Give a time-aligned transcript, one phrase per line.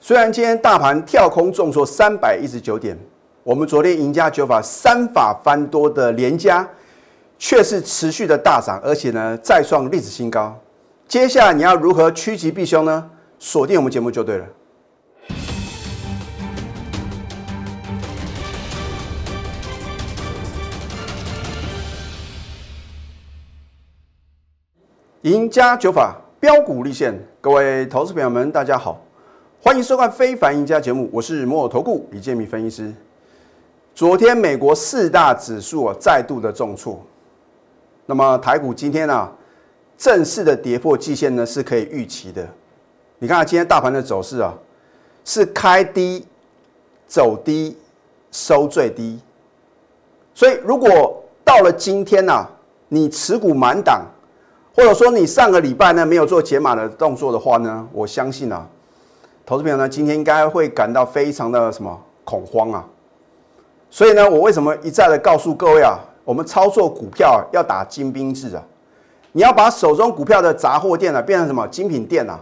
[0.00, 2.96] 虽然今天大盘跳空重挫三百一十九点，
[3.42, 6.66] 我们昨天赢家九法三法翻多的连家，
[7.36, 10.56] 却是持续的大涨，而且呢再创历史新高。
[11.08, 13.10] 接下来你要如何趋吉避凶呢？
[13.40, 14.46] 锁定我们节目就对了。
[25.22, 29.02] 赢家九法标股立现，各位投资朋友们，大家好，
[29.60, 32.94] 欢迎收看《非凡赢家》节目，我是摩尔投顾李建民分析师。
[33.92, 37.04] 昨天美国四大指数再度的重挫，
[38.06, 39.28] 那么台股今天呢
[39.96, 42.48] 正式的跌破季线呢是可以预期的。
[43.18, 44.54] 你看今天大盘的走势啊，
[45.24, 46.24] 是开低
[47.08, 47.76] 走低
[48.30, 49.18] 收最低，
[50.34, 52.46] 所以如果到了今天呢，
[52.88, 54.06] 你持股满档。
[54.72, 58.64] 或者说你上个礼拜呢没有做解码的动作的话呢，我相信啊，
[59.48, 62.84] 投资朋友呢今天应该会感到非常的什么恐慌啊。
[63.88, 68.62] 所以呢，我为什么一再的告诉各位啊，我们操作股票要打精兵制啊，
[69.32, 72.38] 你要把手中股票的杂货店啊变成什么精品店啊。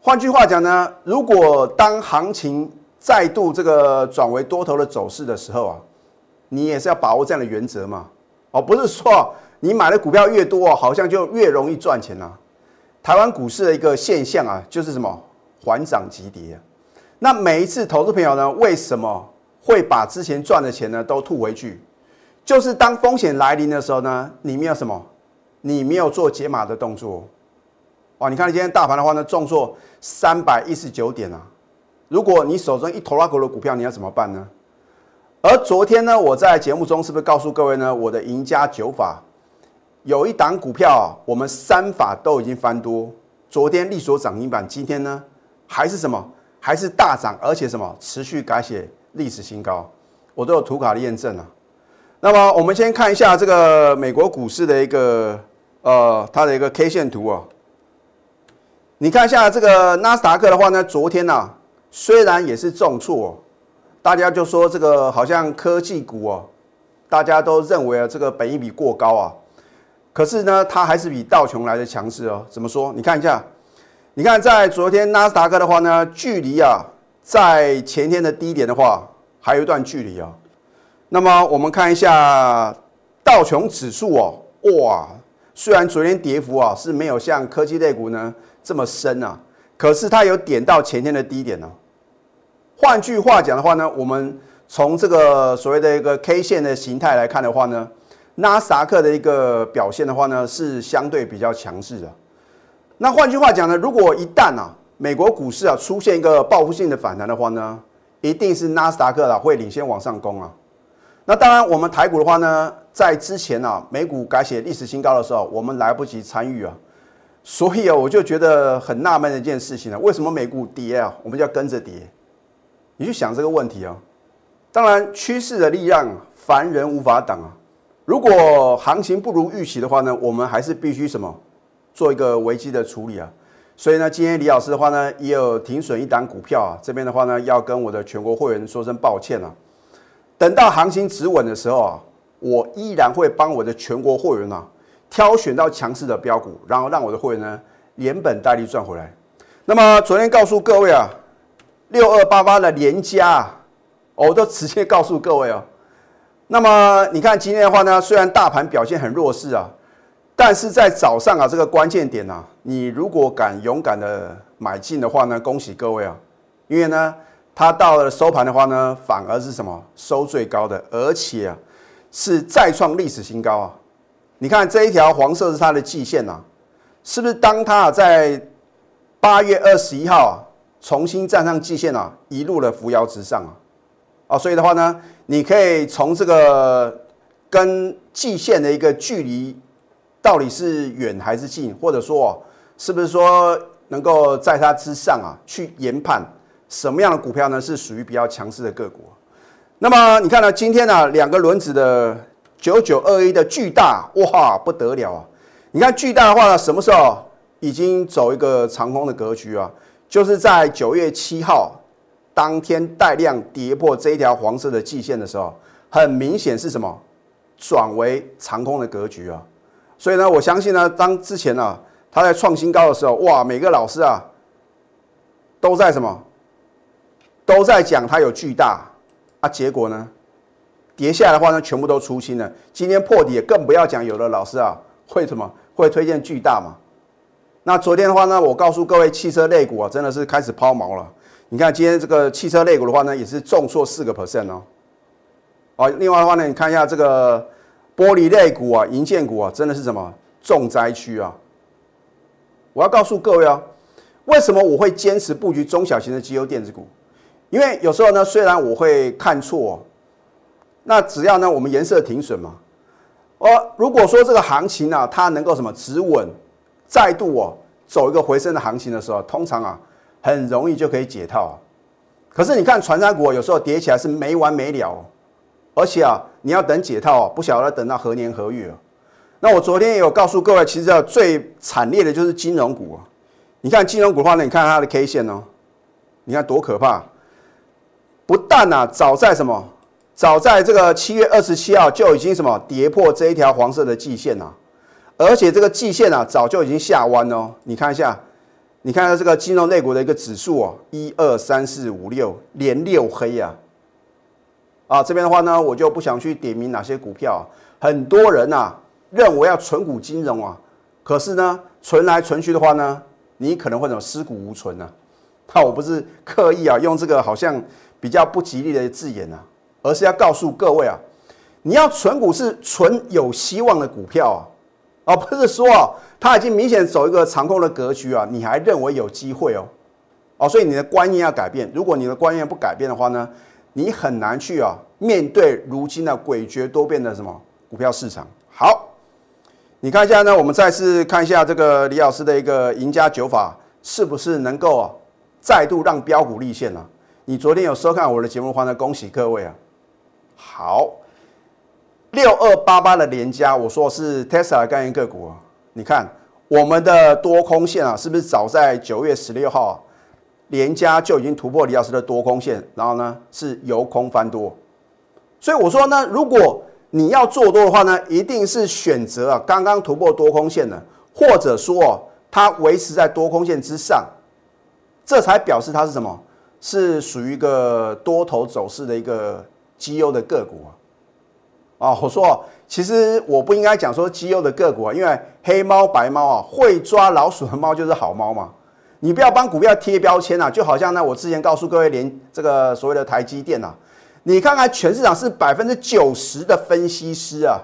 [0.00, 5.76] 换句话讲呢，如果当行情再度这个转为多头的走势的时候啊，
[6.50, 8.06] 你也是要把握这样的原则嘛，
[8.52, 9.34] 哦，不是说。
[9.58, 12.30] 你买的股票越多好像就越容易赚钱啊。
[13.02, 15.20] 台湾股市的一个现象啊，就是什么
[15.66, 16.56] 缓涨急跌。
[17.18, 19.28] 那每一次投资朋友呢，为什么
[19.60, 21.80] 会把之前赚的钱呢都吐回去？
[22.44, 25.04] 就是当风险来临的时候呢，你没有什么，
[25.62, 27.26] 你没有做解码的动作。
[28.18, 31.42] 哇，你看今天大盘的话呢，重挫三百一十九点啊。
[32.06, 34.46] 如果你手中一头拉股的股票，你要怎么办呢？
[35.42, 39.20] 而昨天呢，我在节目中是不是告诉各位呢，我的赢家九法？
[40.04, 43.10] 有一档股票，我们三法都已经翻多。
[43.50, 45.24] 昨天力所涨停板，今天呢
[45.66, 46.32] 还是什么？
[46.60, 49.88] 还是大涨，而且什么持续改写历史新高，
[50.34, 51.46] 我都有图卡的验证啊。
[52.18, 55.38] 那么我们先看一下这个美国股市的一个
[55.82, 57.42] 呃它的一个 K 线图啊。
[58.98, 61.50] 你看一下这个纳斯达克的话呢，昨天呢
[61.90, 63.38] 虽然也是重挫，
[64.02, 66.44] 大家就说这个好像科技股哦，
[67.08, 69.32] 大家都认为啊这个本益比过高啊。
[70.12, 72.44] 可是呢，它还是比道琼来的强势哦。
[72.48, 72.92] 怎么说？
[72.96, 73.44] 你看一下，
[74.18, 76.82] 你看在昨天纳斯达克的话呢，距离啊，
[77.22, 79.06] 在前天的低点的话，
[79.42, 80.32] 还有一段距离啊。
[81.10, 82.74] 那么我们看一下
[83.22, 84.42] 道琼指数哦，
[84.80, 85.06] 哇，
[85.52, 89.38] 虽然昨天跌幅啊是没有像科技类股呢这么深啊，
[89.76, 91.70] 可是它有点到前天的低点呢。
[92.74, 97.86] 换句话讲的话呢，我们从这个所谓的一个 K 线的形态来看的话呢。
[98.36, 102.10] 纳斯达克的一个表现的话呢，是相对比较强势的。
[102.98, 107.78] 那换句话讲呢，如果一旦啊，美国股市啊出现一个报复性的反弹的话呢，
[108.22, 110.50] 一定是纳斯达克啊会领先往上攻啊。
[111.26, 116.72] 那当然，我们台股的话呢，在之前啊，美股改写历史新高的时候，我们来不及参与啊，
[117.42, 121.92] 所以啊，我就觉得很纳闷的一件事情呢，为什么美股跌啊，我们就要跟着跌？
[122.96, 123.94] 你去想这个问题啊。
[124.72, 127.52] 当然，趋势的力量，凡人无法挡啊。
[128.06, 131.34] 如果行情不如预期的话呢，我们还是必须什么
[131.96, 133.26] 做一个危机的处理啊。
[133.74, 136.76] 所以呢，今天李老师的话呢，也有停损一档股票啊。
[136.82, 139.50] 这边的话呢，要跟我的全国会员说声抱歉啊。
[140.36, 141.98] 等到行情止稳的时候啊，
[142.38, 144.62] 我依然会帮我的全国会员啊
[145.08, 147.58] 挑选到强势的标股，然后让我的会员呢
[147.94, 149.10] 连本带利赚回来。
[149.64, 151.08] 那么昨天告诉各位啊，
[151.88, 153.46] 六二八八的连加，
[154.14, 155.62] 我都直接告诉各位哦。
[156.48, 159.68] 那么你看今天的话呢，虽然大盘表现很弱势啊，
[160.36, 166.14] 但是在早上啊这个关键点啊，你如果敢勇敢的买进的话呢，恭喜各位啊，
[166.68, 167.14] 因为呢
[167.54, 171.56] 它到了收盘的话呢，反而是什么收最高的，而且啊
[172.12, 173.74] 是再创历史新高啊！
[174.38, 176.38] 你看这一条黄色是它的季线呐，
[177.02, 178.40] 是不是当它在
[179.18, 180.44] 八月二十一号啊
[180.80, 183.50] 重新站上季线啊，一路的扶摇直上啊？
[184.28, 185.00] 啊，所以的话呢。
[185.28, 187.00] 你可以从这个
[187.50, 189.58] 跟季线的一个距离，
[190.26, 192.42] 到底是远还是近，或者说
[192.76, 193.56] 是不是说
[193.86, 196.20] 能够在它之上啊，去研判
[196.68, 199.04] 什么样的股票呢是属于比较强势的个股？
[199.78, 202.18] 那么你看呢，今天呢两个轮子的
[202.58, 205.24] 九九二一的巨大，哇不得了啊！
[205.70, 207.24] 你看巨大的话呢，什么时候
[207.60, 209.70] 已经走一个长空的格局啊？
[210.08, 211.80] 就是在九月七号。
[212.34, 215.54] 当天带量跌破这一条黄色的季线的时候，
[215.88, 217.00] 很明显是什么？
[217.56, 219.42] 转为长空的格局啊！
[219.98, 221.78] 所以呢，我相信呢，当之前呢，
[222.10, 224.22] 它在创新高的时候，哇，每个老师啊，
[225.60, 226.22] 都在什么？
[227.44, 228.80] 都在讲它有巨大
[229.40, 230.08] 啊，结果呢，
[230.96, 232.52] 跌下来的话呢，全部都出清了。
[232.72, 234.76] 今天破底，更不要讲，有的老师啊
[235.08, 236.74] 会什么会推荐巨大嘛？
[237.62, 241.08] 那昨天的话呢，我告诉各位，汽车类股啊，真的是开始抛锚了。
[241.48, 244.62] 你看今天这个汽车类股的话呢，也是重挫四个 percent 哦。
[245.76, 247.46] 哦，另外的话呢，你看一下这个
[247.96, 250.12] 玻璃类股啊、银建股啊，真的是什么
[250.42, 251.34] 重灾区啊！
[252.74, 253.60] 我要告诉各位啊，
[254.26, 256.86] 为什么我会坚持布局中小型的机油电子股？
[257.48, 259.82] 因为有时候呢，虽然我会看错，
[260.84, 262.54] 那只要呢我们颜色停损嘛。
[263.38, 263.48] 哦，
[263.78, 266.28] 如果说这个行情啊，它能够什么止稳，
[266.86, 267.56] 再度哦
[267.86, 269.80] 走一个回升的行情的时候，通常啊
[270.20, 271.58] 很容易就可以解套。
[272.28, 275.02] 可是你看传山股有时候跌起来是没完没了。
[275.78, 278.74] 而且啊，你要等解套，不晓得等到何年何月啊。
[279.40, 283.02] 那我昨天也有告诉各位，其实最惨烈的就是金融股啊。
[283.62, 285.42] 你看金融股的话呢，你看它的 K 线哦，
[286.22, 287.02] 你看多可怕！
[288.26, 289.68] 不但啊，早在什么，
[290.14, 294.54] 早在这个七月二十七号就已经什么跌破这一条黄色的季线啊，
[295.16, 297.50] 而且这个季线啊早就已经下弯哦。
[297.64, 298.16] 你看一下，
[298.82, 303.52] 你看下这个金融类股的一个指数哦，一二三四五六连六黑啊。
[304.88, 307.44] 啊，这边的话呢，我就不想去点名哪些股票。
[307.80, 308.72] 很多人呐
[309.10, 310.56] 认为要存股金融啊，
[311.02, 313.02] 可是呢，存来存去的话呢，
[313.36, 314.88] 你可能会怎么尸骨无存呢？
[315.52, 317.60] 那我不是刻意啊用这个好像
[317.98, 319.42] 比较不吉利的字眼啊，
[319.82, 320.96] 而是要告诉各位啊，
[321.62, 324.40] 你要存股是存有希望的股票啊，
[325.04, 325.90] 而不是说啊，
[326.20, 329.66] 它已经明显走一个长空的格局啊，你还认为有机会哦？
[330.38, 331.68] 哦，所以你的观念要改变。
[331.74, 333.28] 如果你的观念不改变的话呢？
[333.78, 338.26] 你很难去啊面对如今的诡谲多变的什么股票市场。
[338.48, 338.88] 好，
[339.80, 344.90] 你看一下呢，我们再次看一下这个李老师的一个赢家九法，是不是能够啊
[345.42, 346.82] 再度让标股立现呢？
[347.26, 349.54] 你昨天有收看我的节目的话呢，恭喜各位啊！
[350.36, 350.90] 好，
[352.12, 355.36] 六二八八的连加，我说是 Tesla 概念个股啊。
[355.74, 356.08] 你看
[356.48, 359.76] 我们的多空线啊，是不是早在九月十六号啊？
[360.48, 364.54] 连家就已经突破李老师的多空线，然后呢是由空翻多，
[365.40, 370.80] 所以我说呢，如果你要做多的话呢，一定是选择啊刚刚突破多空线的，
[371.14, 374.06] 或者说它维持在多空线之上，
[375.04, 376.20] 这才表示它是什么？
[376.58, 379.44] 是属于一个多头走势的一个
[379.76, 380.66] 绩优的个股
[381.78, 381.90] 啊！
[381.90, 388.50] 啊，我说其实我不应该讲说绩优的个股啊，因为黑猫白猫啊，会抓老鼠的猫就是好猫嘛。
[389.00, 393.74] 你不要帮股票贴标签啊，就好像呢，我之前告诉各位，连这个所谓的台积电啊，
[394.22, 397.60] 你看看全市场是百分之九十的分析师啊，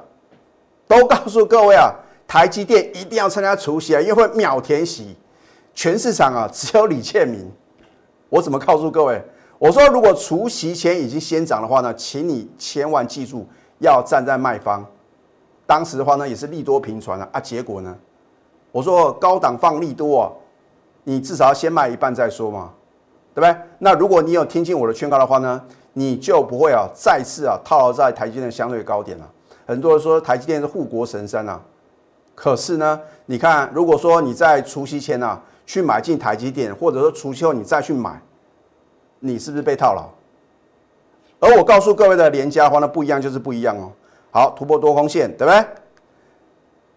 [0.87, 1.91] 都告诉各位啊，
[2.29, 5.17] 台积电一定要参加除夕啊，因为会秒填息。
[5.75, 7.51] 全市场啊，只有李建明，
[8.29, 9.25] 我怎么告诉各位？
[9.59, 13.47] 我说如果除夕前已经先涨的话呢，请你千万记住
[13.79, 14.85] 要站在卖方。
[15.67, 17.97] 当时的话呢，也是利多频传啊，啊，结果呢，
[18.71, 20.31] 我说高档放利多啊。
[21.05, 22.71] 你至少要先卖一半再说嘛，
[23.35, 23.57] 对不对？
[23.79, 25.61] 那如果你有听进我的劝告的话呢，
[25.95, 29.29] 你就不会啊再次啊套牢在台积电的相对高点了。
[29.67, 31.61] 很多人说台积电是护国神山啊，
[32.35, 38.21] 可是呢，你看如果说你在除夕前啊去买进台积电，或者说除夕后你再去买，
[39.21, 40.09] 你是不是被套牢？
[41.41, 43.91] 而我告诉各位的连家的话呢不一样就是不一样哦。
[44.31, 45.65] 好，突破多空线，对不对？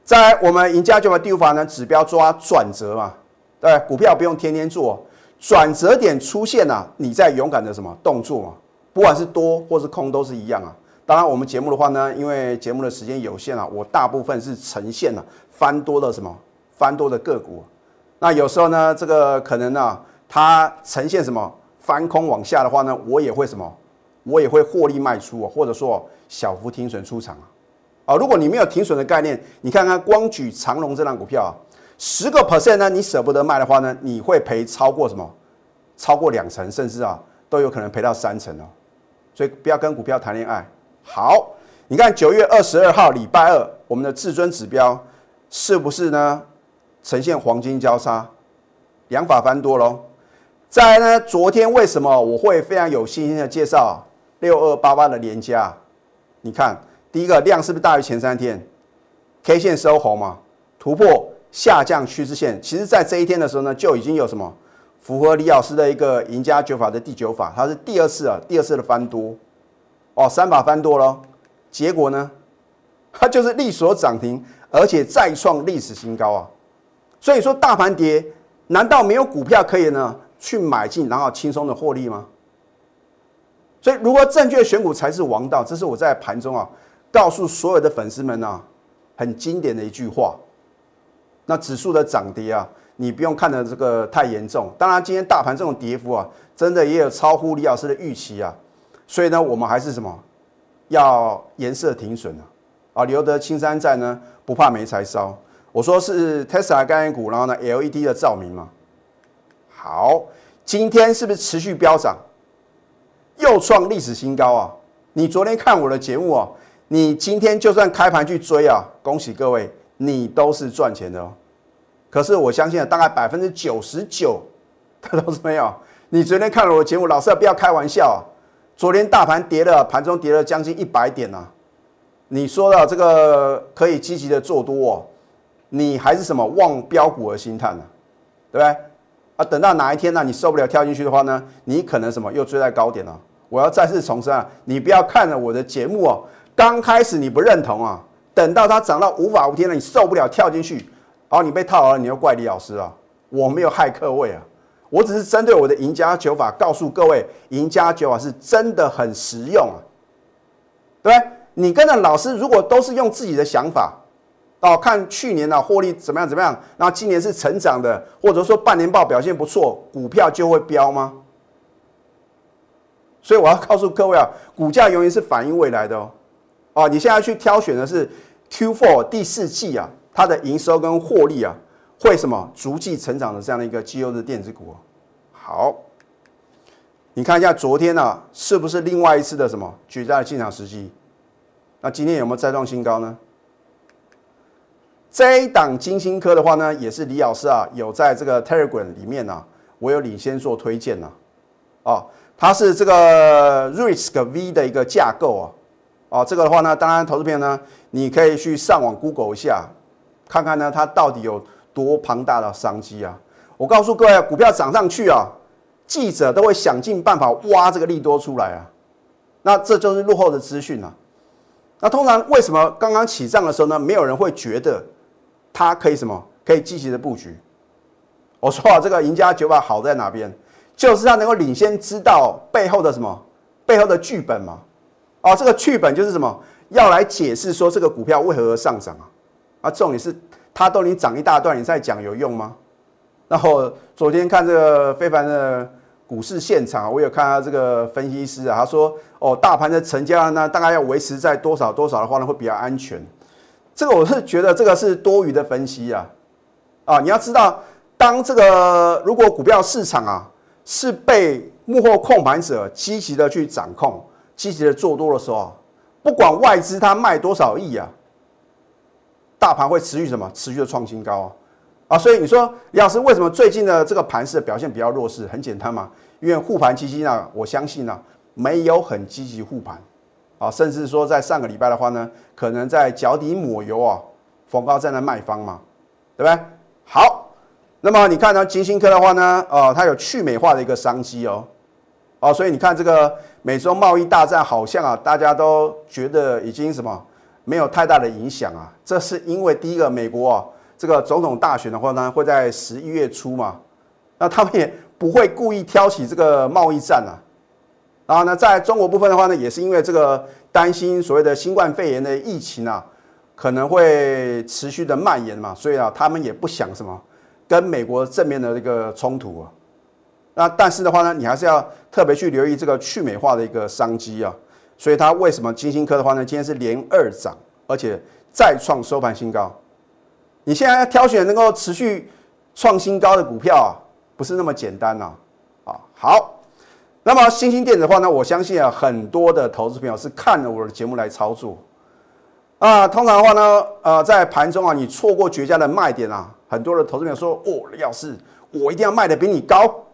[0.04, 3.14] 在我们赢家就把第五法呢指标抓转折嘛。
[3.60, 5.04] 对，股票不用天天做，
[5.40, 8.54] 转折点出现了，你在勇敢的什么动作嘛？
[8.94, 10.76] 不管是多或是空都是一样啊。
[11.06, 16.36] 当然，我们节目的话呢，因为节目的时间有限啊，我大部分是呈现了翻多的什么
[16.78, 17.64] 翻多的个股。
[18.20, 23.72] 那有时候呢，这个可能呢，它呈现什么翻空往下的话呢，我也会什么，
[24.24, 28.14] 我也会获利卖出啊，或者说小幅停损出场啊。
[28.14, 31.54] 啊，如果你没有停损的概念，你看看光举长隆这张股票。
[31.98, 32.90] 十个 percent 呢？
[32.90, 33.96] 你舍不得卖的话呢？
[34.02, 35.34] 你会赔超过什么？
[35.98, 37.18] 超过两成，甚至啊
[37.50, 38.66] 都有可能赔到三成哦。
[39.34, 40.66] 所以不要跟股票谈恋爱。
[41.04, 41.52] 好，
[41.88, 45.02] 你看九月二十二号礼拜二，我们的至尊指标
[45.50, 46.42] 是不是呢
[47.02, 48.28] 呈现黄金交叉，
[49.08, 50.00] 两法翻多喽？
[50.70, 54.04] 再来呢，昨天为什么我会非常有信心的介绍
[54.40, 55.74] 六二八八的连加？
[56.42, 56.78] 你看
[57.10, 58.62] 第一个量是不是大于前三天
[59.44, 60.38] ？K 线收红嘛，
[60.78, 61.32] 突破。
[61.56, 64.54] 下降趋势线，其实在这一天的时候呢，就已经有什么
[65.00, 69.34] 符合李老师的一个赢家九法的第九法，它是第二次啊，第二次的翻多，
[70.16, 71.18] 哦，三把翻多了，
[71.72, 72.30] 结果呢，
[73.14, 76.50] 它就是力所涨停，而且再创历史新高啊！
[77.22, 78.26] 所以说大盘跌，
[78.68, 82.26] 难道没有股票可以呢去买进，然后轻松的获利吗？
[83.80, 86.68] 所以如果正确选股才是王道，这是我在盘中啊
[87.14, 88.62] 告诉所有的粉丝们啊
[89.16, 90.36] 很经典的一句话。
[91.46, 94.72] 那指数的涨跌啊，你不用看的这个太严重。
[94.78, 98.54] 当然，今天大盘这种跌幅啊，真的也有超乎李老师的预期啊。
[99.08, 100.20] 所以呢，我们还是什么
[100.88, 102.44] 要颜色停损啊？
[102.94, 105.38] 啊，留得青山在呢，不怕没柴烧。
[105.72, 108.70] 我说是 Tesla 概念股，然后呢 LED 的照明嘛。
[109.70, 110.24] 好，
[110.64, 112.18] 今天是不是持续飙涨，
[113.38, 114.72] 又创历史新高啊？
[115.14, 116.48] 你昨天看我的节目啊，
[116.88, 119.70] 你今天就算开盘去追啊，恭喜各位。
[119.98, 121.32] 你都是赚钱的哦，
[122.10, 124.42] 可是我相信大概百分之九十九
[125.02, 125.74] 的都是没有。
[126.10, 128.20] 你昨天看了我的节目，老师不要开玩笑啊！
[128.78, 131.48] 昨天大盘跌了，盘中跌了将近一百点呐。
[132.28, 135.06] 你说的这个可以积极的做多哦，
[135.70, 137.84] 你还是什么望标股而心叹呢？
[138.52, 138.78] 对不对？
[139.38, 143.20] 啊，等到哪一天呢，你受不了跳进去的话呢，你可能什么又追在高点了。
[143.50, 146.24] 我要再次重申啊，你不要看了我的节目哦，
[146.56, 148.02] 刚开始你不认同啊。
[148.36, 150.76] 等到它涨到无法无天了，你受不了跳进去，
[151.30, 152.94] 然后你被套了，你又怪李老师啊！
[153.30, 154.42] 我没有害各位啊，
[154.90, 159.80] 我只是针对我的赢家九法告诉各位，赢家九法是真的很实用啊，
[161.02, 161.32] 对不对？
[161.56, 163.94] 你跟着老师，如果都是用自己的想法
[164.60, 171.14] 哦，看去年的获利怎么样怎么样，然后今年是成长的，或者说半年报表现不错，股票就会飙吗？
[173.22, 176.12] 所以我要告诉各位啊，股价永远是反映未来的哦。
[176.76, 178.08] 哦，你现在去挑选的是
[178.52, 181.56] Q4 第四季啊，它的营收跟获利啊，
[182.02, 184.76] 会什么逐季成长的这样的一个绩优的电子股。
[185.32, 185.74] 好，
[187.14, 190.92] 你看一下昨天呢，是不是另外一次的什么绝佳的进场时机？
[191.80, 193.18] 那今天有没有再创新高呢？
[195.10, 199.42] 这一档金星科的话呢，也是李老师啊，有在这个 Telegram 里面呢，
[199.80, 201.10] 我有领先做推荐呢。
[201.84, 202.06] 哦，
[202.38, 205.48] 它是这个 Risk V 的一个架构啊。
[206.10, 207.60] 哦，这个的话呢，当然投资片呢，
[207.90, 209.68] 你可以去上网 Google 一下，
[210.30, 211.44] 看看呢它到底有
[211.74, 213.18] 多庞大的商机啊！
[213.58, 215.28] 我告诉各位，股票涨上去啊，
[215.88, 218.64] 记者都会想尽办法挖这个利多出来啊，
[219.42, 220.94] 那这就是落后的资讯啊。
[221.82, 224.82] 那通常为什么刚刚起涨的时候呢，没有人会觉得
[225.52, 227.38] 它可以什么可以积极的布局？
[228.40, 230.34] 我说啊，这个赢家九法好在哪边？
[230.76, 233.22] 就是它能够领先知道背后的什么
[233.66, 234.60] 背后的剧本嘛。
[235.26, 236.40] 哦，这个剧本就是什么？
[236.70, 239.10] 要来解释说这个股票为何而上涨啊？
[239.62, 240.16] 啊，重点是
[240.54, 242.56] 它都已经涨一大段，你再讲有用吗？
[243.28, 245.68] 然后昨天看这个非凡的
[246.06, 253.04] 股市现场，我有看到这个分析师啊，他说哦，大盘的成交量呢，大概要维持在多少多少的话呢，会比较安全。
[253.74, 256.08] 这个我是觉得这个是多余的分析啊。
[256.86, 257.64] 啊，你要知道，
[257.98, 260.30] 当这个如果股票市场啊
[260.66, 264.04] 是被幕后控盘者积极的去掌控。
[264.36, 265.56] 积极的做多的时候，
[266.04, 267.88] 不管外资它卖多少亿啊，
[269.40, 270.30] 大盘会持续什么？
[270.34, 271.32] 持续的创新高啊！
[271.88, 275.28] 啊，所以你说李老师为什么最近的这个盘势表现比较弱势？
[275.28, 275.90] 很简单嘛，
[276.20, 278.00] 因为护盘基金呢，我相信呢
[278.34, 279.80] 没有很积极护盘
[280.40, 284.02] 啊，甚至说在上个礼拜的话呢，可能在脚底抹油啊，
[284.48, 285.62] 逢高站在那卖方嘛，
[286.18, 286.44] 对不对？
[286.84, 287.30] 好，
[287.82, 291.44] 那么你看呢，金星科的话呢，呃，它有去美化的一个商机哦。
[292.20, 293.14] 哦，所以你看这个
[293.46, 297.06] 美中贸易大战，好像啊，大家都觉得已经什么
[297.44, 298.74] 没有太大的影响啊。
[298.84, 300.44] 这是因为第一个，美国啊，
[300.76, 303.60] 这个总统大选的话呢，会在十一月初嘛，
[304.18, 307.14] 那他们也不会故意挑起这个贸易战啊。
[308.08, 312.84] 然后呢，在中国部分的话呢，也是因为这个担心所谓的新冠肺炎的疫情啊，
[313.36, 317.00] 可能会持续的蔓延嘛，所以啊，他们也不想什么
[317.48, 319.52] 跟美国正面的这个冲突啊。
[320.36, 324.32] 那但是的话呢，你还是要特别去留意这个去美化的一个商机啊。
[324.78, 327.34] 所以它为什么金星科的话呢，今天是连二涨，
[327.66, 327.98] 而且
[328.34, 329.50] 再创收盘新高。
[330.44, 332.12] 你现在挑选能够持续
[332.54, 333.72] 创新高的股票啊，
[334.18, 335.14] 不是那么简单呐。
[335.64, 336.42] 啊，好，
[337.04, 341.58] 那么新兴电子的话呢，我相信啊，很多的投资朋友是看了我的节目来操作
[342.60, 342.86] 啊。
[342.86, 348.14] 通常的话呢，呃，在盘中啊，你错过绝佳的卖点啊，很多的投资朋友说，哦，李老师，
[348.52, 349.85] 我一定要卖的比你高。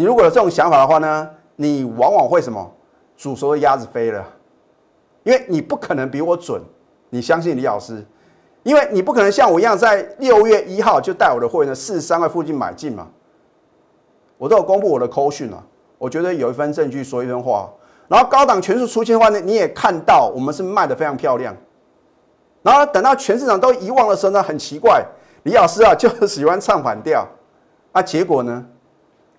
[0.00, 2.72] 你如果有这种想法的话呢，你往往会什么？
[3.18, 4.26] 煮熟的鸭子飞了，
[5.24, 6.58] 因为你不可能比我准。
[7.10, 8.02] 你相信李老师，
[8.62, 13.08] 因为你不可能像我一样在六月一号就带我的会员四十三块附近买进嘛。
[14.38, 15.62] 我都有公布我的扣讯了，
[15.98, 17.68] 我觉得有一份证据说一分话。
[18.08, 21.54] 然后高档全数出清的话呢，你也看到我们是卖的非常漂亮。
[22.62, 25.04] 然后等到全市场都遗忘的时候呢，很奇怪，
[25.42, 27.28] 李老师啊就喜欢唱反调，
[27.92, 28.64] 啊，结果呢？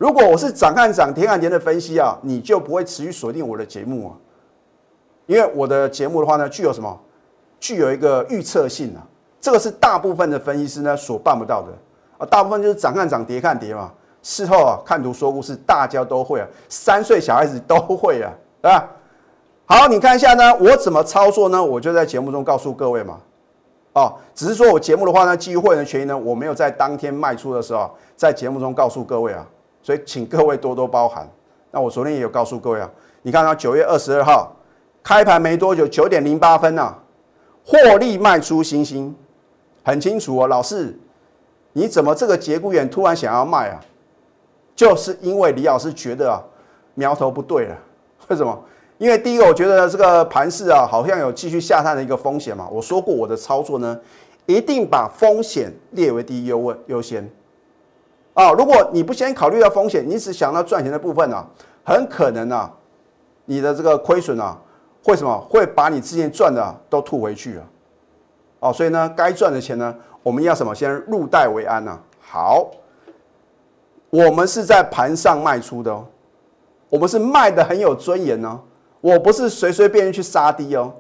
[0.01, 4.17] 如果我是涨看涨跌看跌的分析啊，你就不会持续锁定我的节目啊。
[5.27, 7.00] 因为我的节目的话呢，具有什么？
[7.60, 9.05] 具有一个预测性啊。
[9.39, 11.67] 这个是大部分的分析师呢所办不到的
[12.17, 12.25] 啊。
[12.25, 13.91] 大部分就是涨看涨跌看跌嘛。
[14.24, 18.89] 事后啊看图说故事，大家都会啊，三岁小孩子都会啊，对吧？
[19.67, 21.63] 好，你看一下呢，我怎么操作呢？
[21.63, 23.20] 我就在节目中告诉各位嘛。
[23.93, 29.46] 哦，只是说我节目的话呢，基于会员的权益呢，我没有在当天卖出的时候，在节目中告诉各位啊，
[29.81, 31.29] 所以请各位多多包涵。
[31.71, 32.89] 那我昨天也有告诉各位啊，
[33.21, 34.55] 你看到九月二十二号
[35.01, 36.93] 开盘没多久，九点零八分呐，
[37.65, 39.15] 获利卖出星星，
[39.83, 40.47] 很清楚哦。
[40.47, 40.97] 老师，
[41.73, 43.79] 你怎么这个节骨眼突然想要卖啊？
[44.75, 46.41] 就是因为李老师觉得啊，
[46.93, 47.77] 苗头不对了。
[48.29, 48.57] 为什么？
[48.97, 52.67] 因为第一个，我觉得这个盘势啊，好像有继续下探的一个风险嘛。
[52.69, 54.00] 我说过，我的操作呢，
[54.45, 57.27] 一定把风险列为第一优问优先。
[58.33, 61.45] 啊，如果你不先考虑到风险，你只想到赚钱的部分呢，
[61.83, 62.71] 很可能啊，
[63.45, 64.57] 你的这个亏损啊，
[65.03, 65.38] 会什么？
[65.50, 67.63] 会把你之前赚的都吐回去啊。
[68.59, 70.73] 哦，所以呢，该赚的钱呢，我们要什么？
[70.73, 72.00] 先入袋为安呐。
[72.21, 72.71] 好，
[74.09, 76.05] 我们是在盘上卖出的哦，
[76.89, 78.59] 我们是卖的很有尊严哦。
[79.01, 80.93] 我不是随随便便去杀低哦，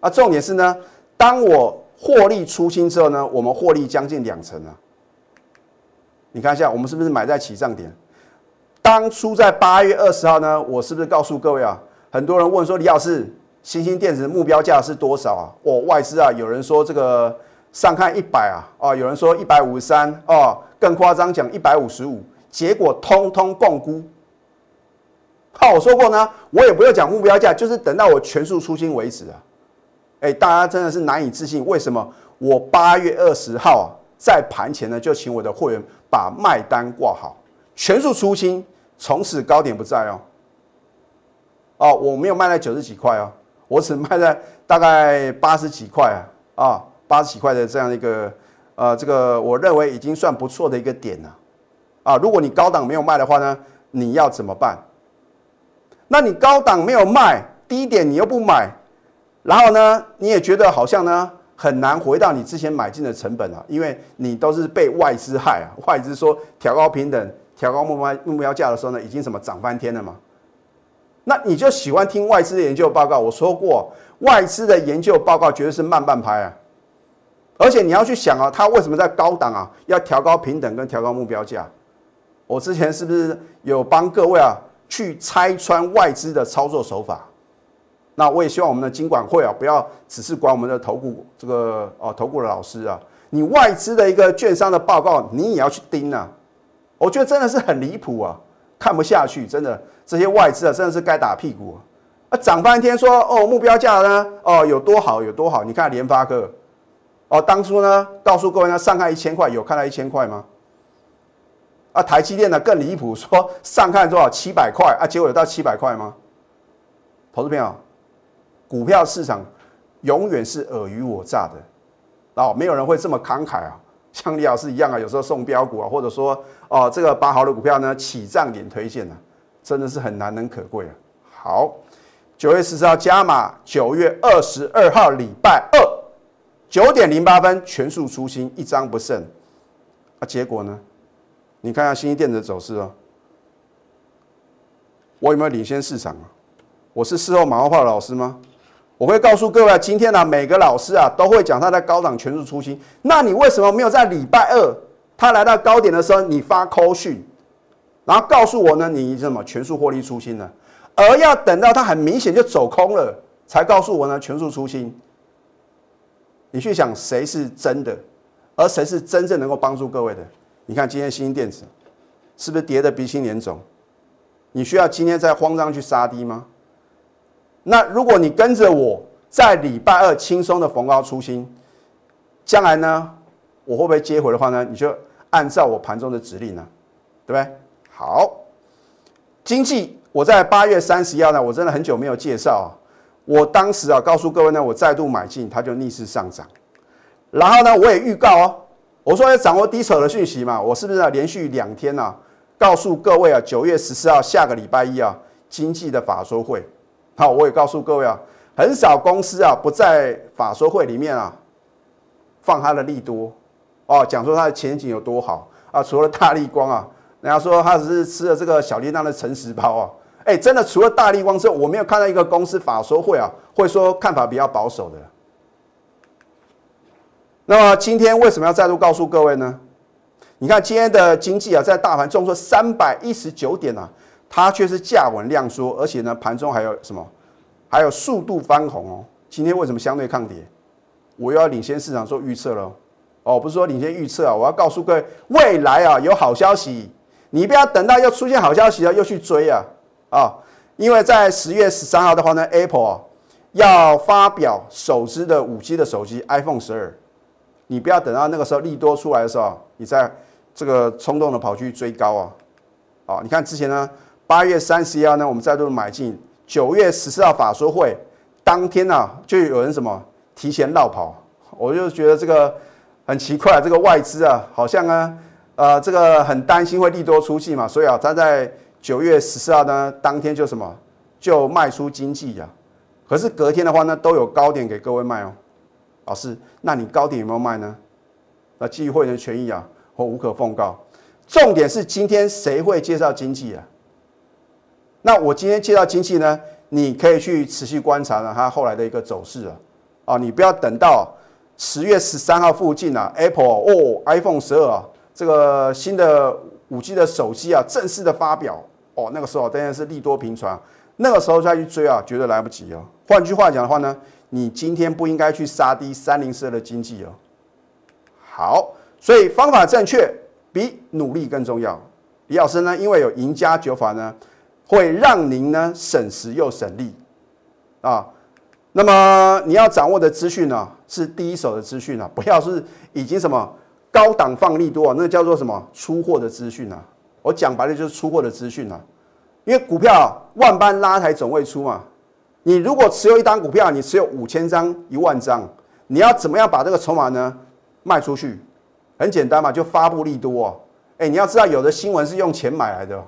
[0.00, 0.76] 啊，重点是呢，
[1.16, 4.74] 当我获利出清之后呢，我们获利将近两成啊。
[6.32, 7.94] 你看一下，我们是不是买在起涨点？
[8.80, 11.78] 当初在八月二十号呢，我是不是告诉各位啊？
[12.10, 15.44] 很多人问说，李老师，新兴电子目标价是多少啊？
[15.62, 17.34] 哦，外资啊，有人说这个
[17.72, 24.02] 上看一百啊，哦，有人说一百五十三哦，更夸张讲一百五十五，结果通通共估。
[25.52, 29.36] 好，我说过呢，我也不要讲目标价，就是等到我全数出清为止啊！
[30.20, 33.86] 哎，大家真的是难以置信，为什么我八月二十号啊，
[34.22, 37.36] 在盘前呢就请我的会员把卖单挂好，
[37.74, 38.64] 全数出清，
[38.96, 40.20] 从此高点不在哦。
[41.78, 43.28] 哦，我没有卖在九十几块哦，
[43.66, 46.14] 我只卖在大概八十几块
[46.54, 48.32] 啊，啊，八十几块的这样一个
[48.76, 51.36] 呃，这个我认为已经算不错的一个点了
[52.04, 52.16] 啊。
[52.18, 53.58] 如果你高档没有卖的话呢，
[53.90, 54.78] 你要怎么办？
[56.06, 58.70] 那你高档没有卖，低点你又不买，
[59.42, 70.16] 然后呢，你也觉得好像呢很难回到你之前买进的成本啊，因为你都是被外资害啊， 外资说调高平等、调高目标目标价的时候呢，已经什么涨翻天了嘛？
[71.24, 73.18] 那你就喜欢听外资的研究报告。
[73.18, 76.52] 我说过，外资的研究报告绝对是慢半拍啊，
[77.58, 81.68] 而且你要去想啊，它为什么在高档啊要调高平等跟调高目标价？
[82.46, 84.56] 我之前是不是有帮各位啊？
[84.88, 87.26] 去拆穿外资的操作手法，
[88.14, 96.28] 那我也希望我们的金管会啊，不要只是管我们的投顾这个哦投顾的老师啊，你外资的一个券商的报告，你也要去盯啊。
[96.98, 98.38] 我觉得真的是很离谱啊，
[98.78, 101.78] 看不下去，真的这些外资啊，真的是该打屁股
[102.28, 102.36] 啊！
[102.36, 106.48] 涨半天说哦目标价呢哦有多好有多好，你看联发科
[107.28, 110.44] 哦当初呢告诉各位呢上看一千块，有看到一千块吗？
[111.92, 116.14] 啊，台积电呢更离谱，说上看多少七百块啊，结果有到七百块吗？
[117.34, 117.74] 投资朋友，
[118.72, 119.44] 股票市场
[120.00, 123.78] 永远是尔虞我诈的，哦，没有人会这么慷慨啊，
[124.14, 129.14] 像李老师一样啊，有时候送标股啊，或者说哦这个八毫的股票呢起涨点推荐呢，
[129.62, 130.94] 真的是很难能可贵啊。
[131.30, 131.74] 好，
[132.38, 135.78] 九月十四号加码，九月二十二号礼拜二
[136.70, 139.22] 九点零八分全数出清，一张不剩，
[140.18, 140.80] 啊，结果呢？
[141.60, 142.90] 你看下新兴电子的走势哦，
[145.18, 146.24] 我有没有领先市场啊？
[146.94, 148.38] 我是事后马后炮的老师吗？
[149.02, 152.80] 我会告诉各位，今天呢，每个老师啊都会讲他在高档全数出清。
[153.02, 154.76] 那你为什么没有在礼拜二
[155.16, 157.20] 他来到高点的时候，你发扣讯，
[158.04, 158.88] 然后告诉我呢？
[158.88, 160.48] 你什么全数获利出清呢？
[160.94, 163.12] 而要等到他很明显就走空了，
[163.44, 164.20] 才告诉我呢？
[164.20, 164.94] 全数出清。
[166.52, 167.98] 你去想谁是真的，
[168.54, 170.24] 而谁是真正能够帮助各位的？
[170.64, 171.64] 你看今天新兴电子
[172.36, 173.58] 是不是跌的鼻青脸肿？
[174.52, 176.46] 你需要今天再慌张去杀低吗？
[177.62, 181.48] 那如果你跟着我在礼拜二轻松的逢高出新，
[182.44, 183.10] 将来呢，
[183.64, 184.64] 我会不会接回的话呢？
[184.64, 184.94] 你就
[185.30, 186.66] 按照我盘中的指令呢，
[187.26, 187.56] 对不对？
[187.90, 188.30] 好，
[189.44, 192.72] 经济我在八月三十一号呢，我真的很久没有介绍。
[193.24, 196.46] 我当时啊告诉各位呢，我再度买进，它就逆势上涨。
[197.30, 198.56] 然后呢，我也预告哦。
[199.04, 202.14] 我说要掌握低手的讯息嘛，我是不是要连续两天呢？
[202.58, 205.16] 告诉各位啊，九月十四号下个礼拜一啊，
[205.48, 206.64] 经济的法说会，
[207.22, 208.18] 好，我也告诉各位啊，
[208.56, 211.32] 很少公司啊不在法说会里面啊
[212.40, 213.32] 放它的利多
[213.86, 216.84] 哦，讲说它的前景有多好啊，除了大力光啊
[217.20, 219.88] 人家说他只是吃了这个小叮当的诚实包啊，
[220.24, 224.98] 哎，真的除了大力光之后，我没有看到一个公司法说会啊，会说看法比较保守的。
[227.46, 229.56] 那么今天为什么要再度告诉各位呢？
[230.38, 233.88] 你看今天的经济啊，在大盘重挫三百一十九点啊，
[234.34, 237.06] 它却是价稳量缩，而且呢，盘中还有什么？
[237.68, 239.04] 还有速度翻红哦。
[239.28, 240.38] 今天为什么相对抗跌？
[241.16, 242.72] 我又要领先市场做预测了
[243.24, 246.90] 哦，不是说领先预测啊，我要告诉各位，未来啊有好消息，
[247.28, 249.62] 你不要等到又出现好消息了又去追啊
[250.08, 250.32] 啊！
[250.76, 253.02] 因为在十月十三号的话呢，Apple
[253.52, 256.94] 要发表首支的五 G 的手机 iPhone 十二，
[257.66, 260.10] 你不要等到那个时候利多出来的时候，你再
[260.54, 262.30] 这个冲动的跑去追高啊
[263.04, 263.20] 啊！
[263.22, 263.88] 你看之前呢，
[264.32, 267.94] 八月三十一号呢，我们再度买进，九月十四号法说会
[268.42, 270.02] 当天呢，就有人什么？
[270.34, 272.54] 提前绕跑，我就觉得这个
[273.04, 275.18] 很奇怪，这个外资啊，好像呢，
[275.54, 280.74] 呃，这个很担心会利多出气嘛，所以啊，他在九月十四号呢，当天就什么
[281.20, 282.48] 就卖出经济呀，
[283.06, 285.32] 可是隔天的话呢，都有高点给各位卖哦，
[286.06, 287.76] 老师，那你高点有没有卖呢？
[288.56, 290.82] 那基于会员权益啊，我无可奉告。
[291.26, 293.62] 重点是今天谁会介绍经济啊？
[295.02, 296.38] 那我今天介绍经济呢，
[296.70, 299.54] 你可以去持续观察呢，它后来的一个走势啊。
[300.04, 301.08] 啊，你不要等到
[301.56, 304.84] 十月十三号附近啊，Apple 哦，iPhone 十二啊，
[305.14, 306.36] 这个新的
[306.68, 308.60] 五 G 的手机啊，正式的发表
[308.94, 310.58] 哦，那个时候当然是利多频传，
[310.96, 312.82] 那个时候再去追啊，绝对来不及哦。
[313.06, 313.96] 换句话讲的话呢，
[314.30, 317.14] 你今天不应该去杀低三零四的经济哦。
[318.24, 320.12] 好，所以方法正确
[320.52, 321.80] 比努力更重要。
[322.26, 324.12] 李老师呢，因为有赢家九法呢，
[324.72, 326.94] 会让您呢省时又省力
[327.82, 328.06] 啊。
[328.72, 333.54] 那么你要掌握的资讯呢，是第一手的资讯啊，不要是已经什么
[333.90, 336.82] 高档放利多啊，那叫做什么出货的资讯啊。
[337.20, 338.80] 我讲白了就是出货的资讯啊，
[339.44, 341.84] 因为股票万般拉抬总会出嘛。
[342.42, 345.46] 你如果持有一单股票，你持有五千张、一万张，
[345.86, 347.36] 你要怎么样把这个筹码呢
[347.82, 348.40] 卖出去？
[348.98, 350.58] 很简单嘛，就发布利多。
[350.96, 353.04] 哎，你要知道有的新闻是用钱买来的，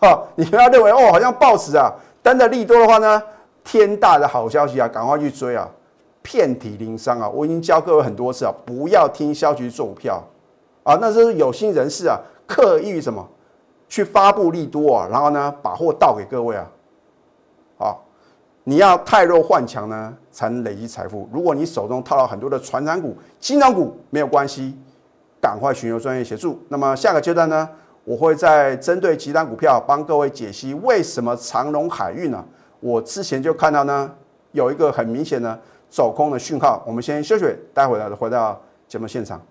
[0.00, 3.22] 哈，你不要认为哦，好像报纸啊登的利多的话呢。
[3.68, 5.68] 天大的好消息啊，赶快去追啊！
[6.22, 7.28] 遍体鳞伤啊！
[7.28, 10.22] 我已经教各位很多次啊，不要听消息做股票
[10.84, 13.28] 啊，那是有心人士啊，刻意什么
[13.88, 16.64] 去发布利多啊，然后呢把货倒给各位啊！
[17.76, 18.04] 好，
[18.62, 21.28] 你要太弱换强呢，才能累积财富。
[21.32, 24.78] 如果你手中套了很多的传产股、金融股，没有关系，
[25.40, 26.62] 赶快寻求专业协助。
[26.68, 27.68] 那么下个阶段呢，
[28.06, 32.42] 我会在针对其他股票帮各位解析为什么长隆海运呢？
[32.78, 34.08] 我之前就看到呢，
[34.52, 36.84] 有一个很明显的走空的讯号。
[36.86, 39.44] 我们先休息，待会儿回到节目现场。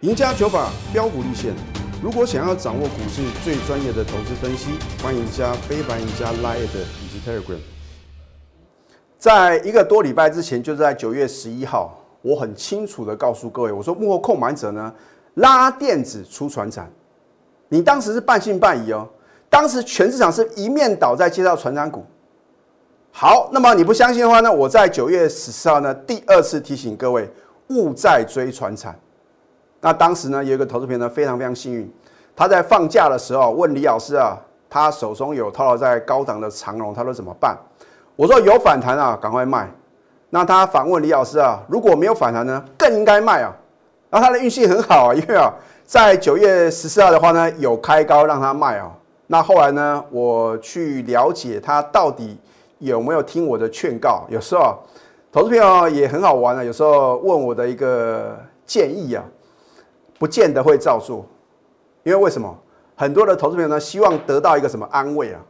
[0.00, 1.54] 赢家九法标股立线。
[2.02, 7.60] 如果想要掌握股市最专业的投资分析，欢迎加非凡、赢家 Line 以及 Telegram。
[9.16, 14.92] 在一个多礼拜之前，就是在九月十一号，我很清楚的告诉各位，我说幕后控买者呢
[15.34, 16.90] 拉电子出船产，
[17.68, 19.08] 你当时是半信半疑哦。
[19.48, 22.04] 当时全市场是一面倒在介绍船长股。
[23.10, 24.52] 好，那么你不相信的话呢？
[24.52, 27.30] 我在九月十四号呢，第二次提醒各位，
[27.68, 28.94] 勿再追船产。
[29.80, 31.90] 那当时呢，有一个投资朋友呢，非常非常幸运，
[32.34, 34.36] 他在放假的时候问李老师啊，
[34.68, 37.56] 他手中有套牢在高档的长龙，他说怎么办？
[38.16, 39.70] 我说有反弹啊，赶快卖。
[40.28, 43.54] 那他反问李老师啊，如果没有反弹呢，更应该卖啊。
[44.10, 45.50] 然后他的运气很好啊，因为啊，
[45.86, 48.92] 在九月十四号的话呢，有开高让他卖哦。
[49.28, 52.36] 那后来呢，我去了解他到底。
[52.78, 54.26] 有没有听我的劝告？
[54.28, 54.76] 有时候
[55.32, 56.62] 投资朋友也很好玩啊。
[56.62, 59.24] 有时候问我的一个建议啊，
[60.18, 61.24] 不见得会照做，
[62.02, 62.54] 因为为什么？
[62.94, 65.40] 很多的投资朋友呢，希望得到一个什么安慰啊？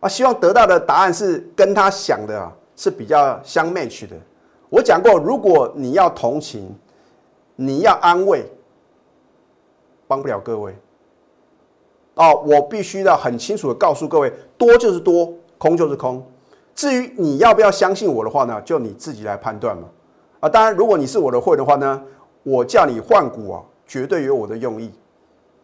[0.00, 4.14] 啊，希望得到的答案是跟他想的啊是比较相 match 的。
[4.68, 6.70] 我讲过，如果你要同情，
[7.56, 8.44] 你要安慰，
[10.08, 10.76] 帮不了各位。
[12.14, 16.20] 哦，我必须要很清楚的告诉各位，多就是多，空就是空。
[16.74, 19.84] 至于你要不要相信我的话呢，就你自己来判断嘛。
[20.40, 22.02] 啊，当然，如果你是我的会的话呢，
[22.42, 24.92] 我叫你换股啊，绝对有我的用意。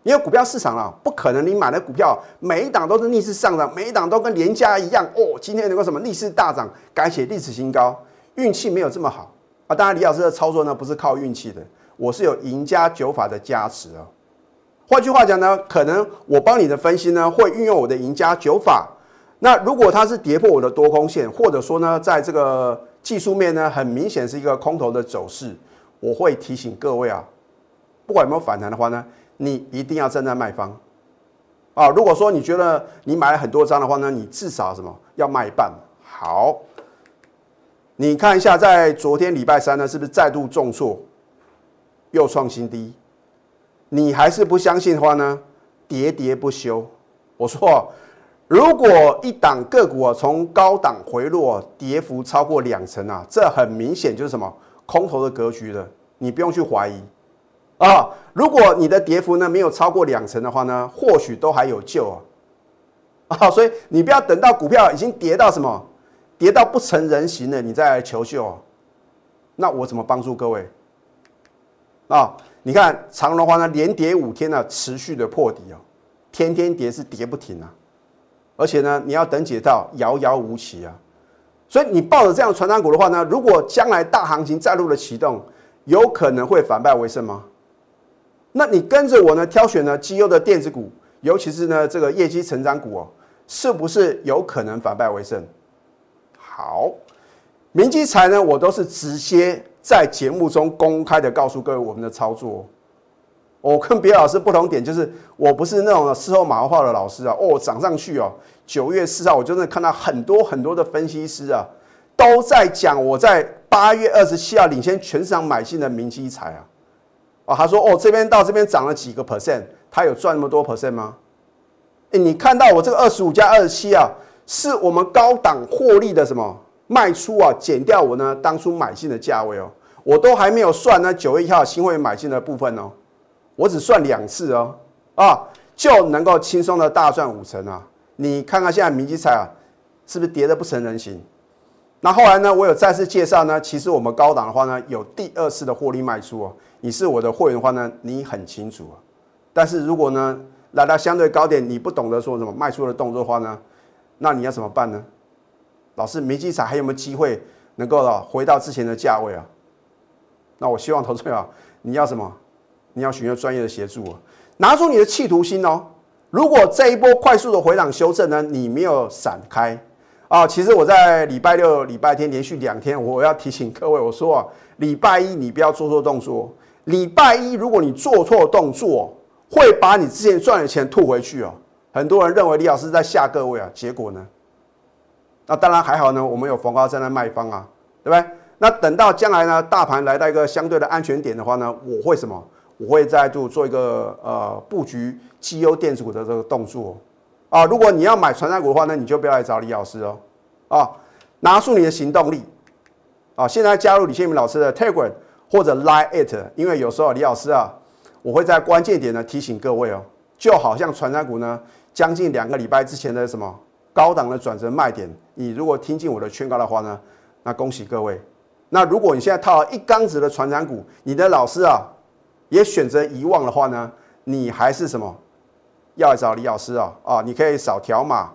[0.05, 5.39] 因为股票市场啊，不可能你买的股票每一档都是逆势上涨，每一档都跟连家一样哦。
[5.41, 7.99] 今天能够什么逆势大涨，改写历史新高，
[8.35, 9.33] 运气没有这么好
[9.67, 9.75] 啊。
[9.75, 11.65] 当然，李老师的操作呢，不是靠运气的，
[11.97, 14.07] 我是有赢家九法的加持啊。
[14.87, 18.89] 换句话讲呢，可能我帮你的分析呢，会运用我的赢家九法。
[19.39, 25.55] 那如果它是跌破我的多空线，或者说呢，在这个技术面呢，很明显是一个空头的走势，
[26.01, 27.25] 我会提醒各位啊，
[28.07, 29.05] 不管有没有反弹的话呢，
[29.39, 30.75] 你一定要站在卖方，
[31.75, 31.89] 啊。
[31.89, 35.73] 如果说你觉得你买了很多张的话呢，你至少什么要卖一半。
[36.03, 36.59] 好，
[37.97, 40.99] 你看一下，在昨天礼拜三呢，是不是再度重挫，
[42.13, 42.95] 又创新低？
[43.95, 45.39] 你还是不相信的话呢，
[45.89, 46.85] 喋喋不休。
[47.37, 47.93] 我说，
[48.49, 48.89] 如果
[49.23, 54.53] 一档个股啊从高档回落，跌幅超过两成啊，这很明显就是什么
[54.85, 55.89] 空头的格局了。
[56.19, 57.01] 你不用去怀疑
[57.79, 58.11] 啊。
[58.33, 62.11] 如果你的跌幅呢没有超过两成的话呢，或许都还有救
[63.29, 63.39] 啊。
[63.39, 65.87] 啊，所以你不要等到股票已经跌到什么，
[66.37, 68.57] 跌到不成人形了，你再来求救啊。
[69.55, 70.69] 那我怎么帮助各位？
[72.09, 75.77] 啊，你看长隆的话呢，连跌五天呢，持续的破底哦，
[76.33, 77.73] 天天跌是跌不停啊。
[78.57, 80.93] 而且呢，你要等解套，遥遥无期啊。
[81.69, 85.45] 所以你抱着这样的传单股的话呢，如果将来大行情再度的启动，
[85.85, 87.45] 有可能会反败为胜吗？
[88.53, 93.09] 那你跟着我呢，挑选呢绩优的电子股，尤其是呢这个业绩成长股哦，
[93.47, 95.45] 是不是有可能反败为胜？
[96.39, 96.91] 好，
[97.73, 102.65] 明基财呢，我都是直接在节目中公开的告诉各位我们的操作。
[103.61, 107.37] 我跟别的老师不同点就是，我不是那种事后马后炮的老师啊。
[107.39, 108.33] 哦，涨上去哦，
[108.67, 111.67] 九月四号我真的看到很多很多的分析师啊，
[112.17, 116.65] 都在讲我在八月二十七号领先全市场买进的明基财啊。
[117.45, 121.15] 啊，他说哦，这边到这边涨了几个 percent，他有赚那么多 percent 吗？
[122.13, 124.11] 哎，你看到我这个二十五加二十七啊，
[124.47, 129.71] 是我们高档获利的什么卖出啊，减掉我呢当初买进的价位哦，
[130.03, 132.91] 我都还没有算呢九月一号新会员买进的部分哦。
[133.57, 134.75] 我只算两次哦，
[135.15, 135.41] 啊，
[135.77, 137.81] 就能够轻松的大赚五成啊！
[138.17, 139.47] 你看看现在明基彩啊，
[140.09, 141.23] 是不是跌得不成人形？
[142.01, 146.53] 那后来呢，我有再次介绍呢，其实我们高档的话呢，有第二次的获利卖出哦。
[146.81, 148.99] 你是我的会员的话呢，你很清楚啊。
[149.53, 150.39] 但是如果呢，
[150.73, 153.57] 来到相对高点，你不懂得说什么卖出的动作的话呢，
[154.19, 155.01] 那你要怎么办呢？
[155.97, 157.43] 老师，明基彩还有没有机会
[157.77, 159.45] 能够回到之前的价位啊？
[160.59, 161.49] 那我希望投资者
[161.83, 162.33] 你要什么？
[162.93, 164.19] 你要寻求专业的协助啊，
[164.57, 165.85] 拿出你的企图心哦。
[166.31, 169.77] 如果这一波快速的回档修正呢，你没有闪开
[170.29, 176.53] 啊，其实我在礼拜六、礼拜天连续两天，我要提醒各位，我说啊，礼拜一你不要做错动作。
[176.85, 179.13] 礼拜一如果你做错动作，
[179.51, 181.53] 会把你之前赚的钱吐回去哦。
[181.93, 184.27] 很多人认为李老师在吓各位啊，结果呢？
[185.47, 187.67] 那当然还好呢，我们有逢高在那卖方啊，
[188.03, 188.31] 对不对？
[188.59, 192.43] 那等到将来呢，大盘来到一个相对的安全点的话呢，我会什么？
[192.77, 196.97] 我会再度做一个呃布局绩优电子股的这个动作
[197.49, 197.65] 啊。
[197.65, 200.19] 如果你要买传单股的话，那你就不要来找李老师哦
[200.69, 200.91] 啊，
[201.41, 202.43] 拿出你的行动力
[203.37, 203.47] 啊！
[203.47, 205.13] 现在加入李建明老师的 Telegram
[205.51, 207.73] 或者 Line It，因为有时候李老师啊，
[208.23, 210.03] 我会在关键点呢提醒各位哦，
[210.37, 211.61] 就好像传单股呢，
[211.93, 213.57] 将近两个礼拜之前的什么
[213.95, 217.01] 高档的转折卖点，你如果听进我的劝告的话呢，
[217.43, 218.21] 那恭喜各位。
[218.69, 221.81] 那如果你现在套了一缸子的传单股，你的老师啊。
[222.51, 223.91] 也选择遗忘的话呢，
[224.25, 225.13] 你还是什么
[225.97, 226.93] 要来找李老师啊？
[227.03, 228.31] 啊，你可以扫条码，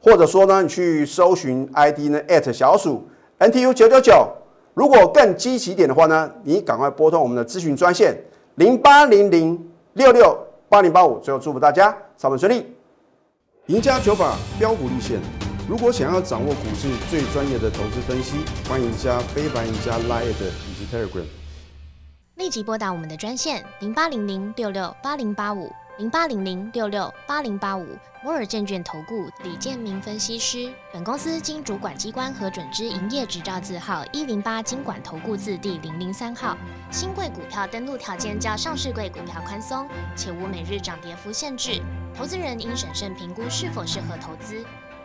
[0.00, 3.06] 或者说呢，你去搜寻 ID 呢小鼠
[3.40, 4.26] NTU 九九九。
[4.72, 8.16] 如果更积极点的话呢，你赶快拨通我们的咨询专线
[8.54, 10.38] 零八零零六六
[10.70, 11.18] 八零八五。
[11.18, 12.71] 最后祝福大家上班顺利，
[13.68, 15.20] 赢家九法标股立线。
[15.68, 21.24] 如果想要掌握股市最专业的投资分析，欢迎加非凡、赢家 Line 以及 Telegram。
[22.34, 27.86] 立即拨打我们的专线零八零零六六八零八五零八零零六六八零八五
[28.24, 30.72] 摩尔证券投顾李建明分析师。
[30.90, 36.56] 本公司经主管机关核准之营业执照字号一零八经管投顾字第零零三号。
[36.90, 41.82] 新贵股票登录条件较上市贵股票宽松，且无每日涨跌幅限制。
[42.14, 44.64] 投资人应审慎评估是否适合投资。